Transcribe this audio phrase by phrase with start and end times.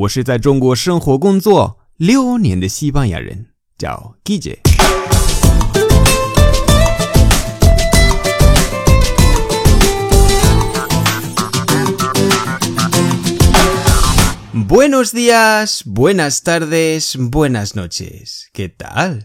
[0.00, 4.60] 我是在中国生活工作六年的西班牙人，叫 Guille。
[14.66, 18.44] Buenos días, buenas tardes, buenas noches.
[18.54, 19.24] ¿Qué tal?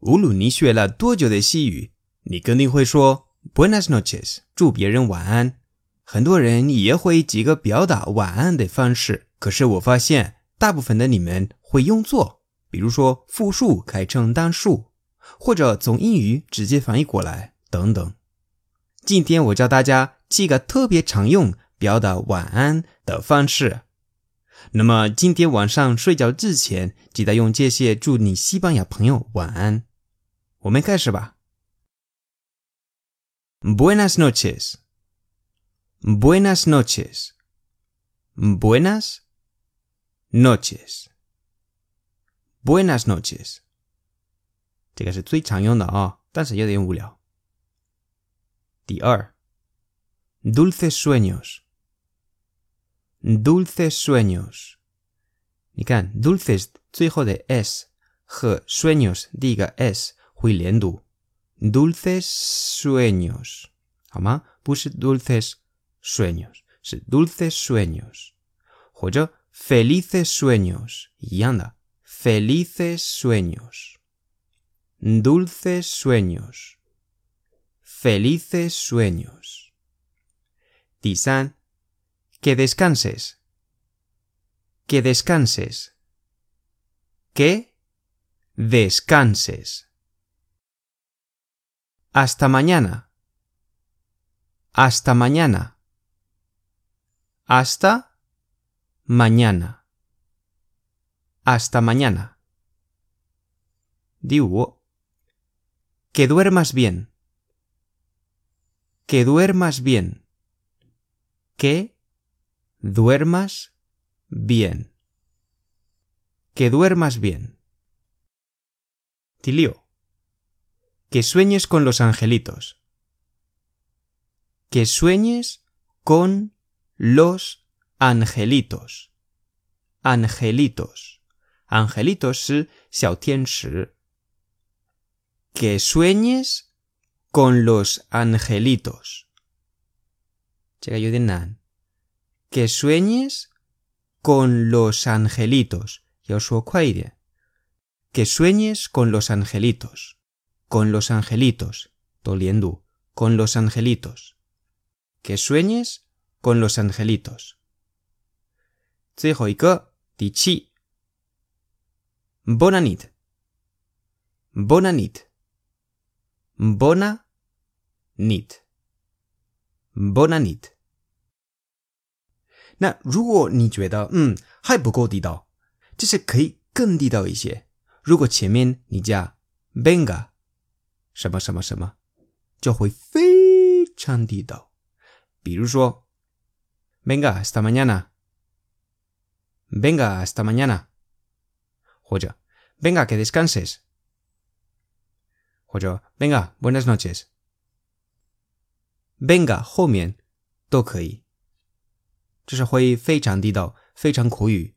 [0.00, 1.90] 无论你学了多久的西语，
[2.22, 5.56] 你肯定会说 Buenas noches，祝别人晚安。
[6.02, 14.92] 很多人也会几个表达晚安的方式，可是我发现大部分的你们会用错，比如说复数改成单数，
[15.38, 18.14] 或者从英语直接翻译过来等等。
[19.04, 23.82] 今天我教大家几个特别常用表达晚安的方式。
[24.72, 29.84] 那么今天晚上睡觉之前，记得用这些祝你西班牙朋友晚安。
[30.62, 31.36] 我们开始吧。
[33.60, 34.74] Buenas noches.
[36.00, 37.30] Buenas noches.
[38.36, 39.18] Buenas
[40.31, 41.07] noches.
[42.63, 43.57] Buenas noches.
[44.95, 47.19] 这个是最常用的啊，但是有点无聊。
[48.85, 49.33] 第二，
[50.43, 54.75] dulces sueños。dulces sueños。
[55.71, 57.87] 你看，dulces 最后的 s
[58.25, 61.03] 和 sueños 第一个 s 会连读，
[61.59, 63.65] dulces sueños，
[64.09, 64.43] 好吗？
[64.61, 65.53] 不是 dulces
[66.03, 68.31] sueños，是 dulces sueños，
[68.91, 71.12] 或者 Felices sueños.
[71.18, 71.76] Y anda.
[72.02, 74.00] Felices sueños.
[74.98, 76.78] Dulces sueños.
[77.82, 79.74] Felices sueños.
[81.00, 81.56] Tizán.
[82.40, 83.42] Que descanses.
[84.86, 85.96] Que descanses.
[87.34, 87.76] Que
[88.54, 89.90] descanses.
[92.12, 93.10] Hasta mañana.
[94.72, 95.78] Hasta mañana.
[97.44, 98.07] Hasta
[99.08, 99.86] mañana.
[101.44, 102.38] Hasta mañana.
[104.20, 104.84] Digo.
[106.12, 107.10] Que duermas bien.
[109.06, 110.26] Que duermas bien.
[111.56, 111.96] Que
[112.80, 113.72] duermas
[114.28, 114.92] bien.
[116.52, 117.58] Que duermas bien.
[119.40, 119.86] Tilio.
[121.08, 122.82] Que sueñes con los angelitos.
[124.68, 125.64] Que sueñes
[126.04, 126.54] con
[126.98, 127.67] los
[127.98, 129.12] angelitos.
[130.02, 131.20] Angelitos.
[131.66, 132.46] Angelitos
[135.52, 136.72] Que sueñes
[137.30, 139.28] con los angelitos
[142.50, 143.50] que sueñes
[144.22, 146.04] con los angelitos.
[148.12, 150.18] Que sueñes con los angelitos.
[150.68, 151.92] Con los angelitos.
[152.22, 152.84] Toliendo.
[153.14, 154.36] Con los angelitos.
[155.22, 156.06] Que sueñes
[156.40, 157.57] con los angelitos.
[159.18, 160.70] 最后一个第七
[162.44, 163.10] Bonanit.
[164.54, 165.24] Bonanit.
[166.56, 167.24] Bona
[168.16, 168.60] nit.
[169.92, 170.70] Bonanit.
[172.76, 175.48] 那如果你觉得嗯还不够地道，
[175.96, 177.66] 就是可以更地道一些。
[178.04, 179.36] 如果前面你加
[179.74, 180.28] venga
[181.12, 181.96] 什么什么什么，
[182.60, 184.70] 就会非常地道。
[185.42, 186.06] 比如说
[187.04, 187.60] venga hasta
[189.70, 190.86] mañana，venga hasta mañana，
[192.02, 192.34] 或者
[192.80, 193.76] venga que descanses，
[195.66, 200.16] 或者 venga buenas noches，venga 后面
[200.68, 201.22] 都可以。
[202.46, 204.74] 这是会非常地道，非常口语。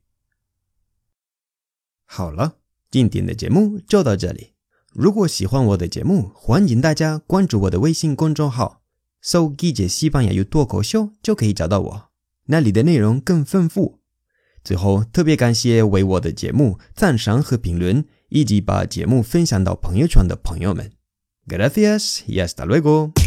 [2.04, 2.58] 好了，
[2.90, 4.54] 今天的节目就到这里。
[4.90, 8.82] 如果喜欢我的节目，欢迎大家关注我的微信公众号，
[9.22, 12.10] 搜“季节西班牙语脱口秀”就可以找到我，
[12.44, 14.01] 那里的内容更丰富。
[14.64, 20.90] 最后，特别感谢为我的节目赞赏和评论，以及把节目分享到朋友圈的朋友们。
[21.46, 23.21] Gracias y hasta luego。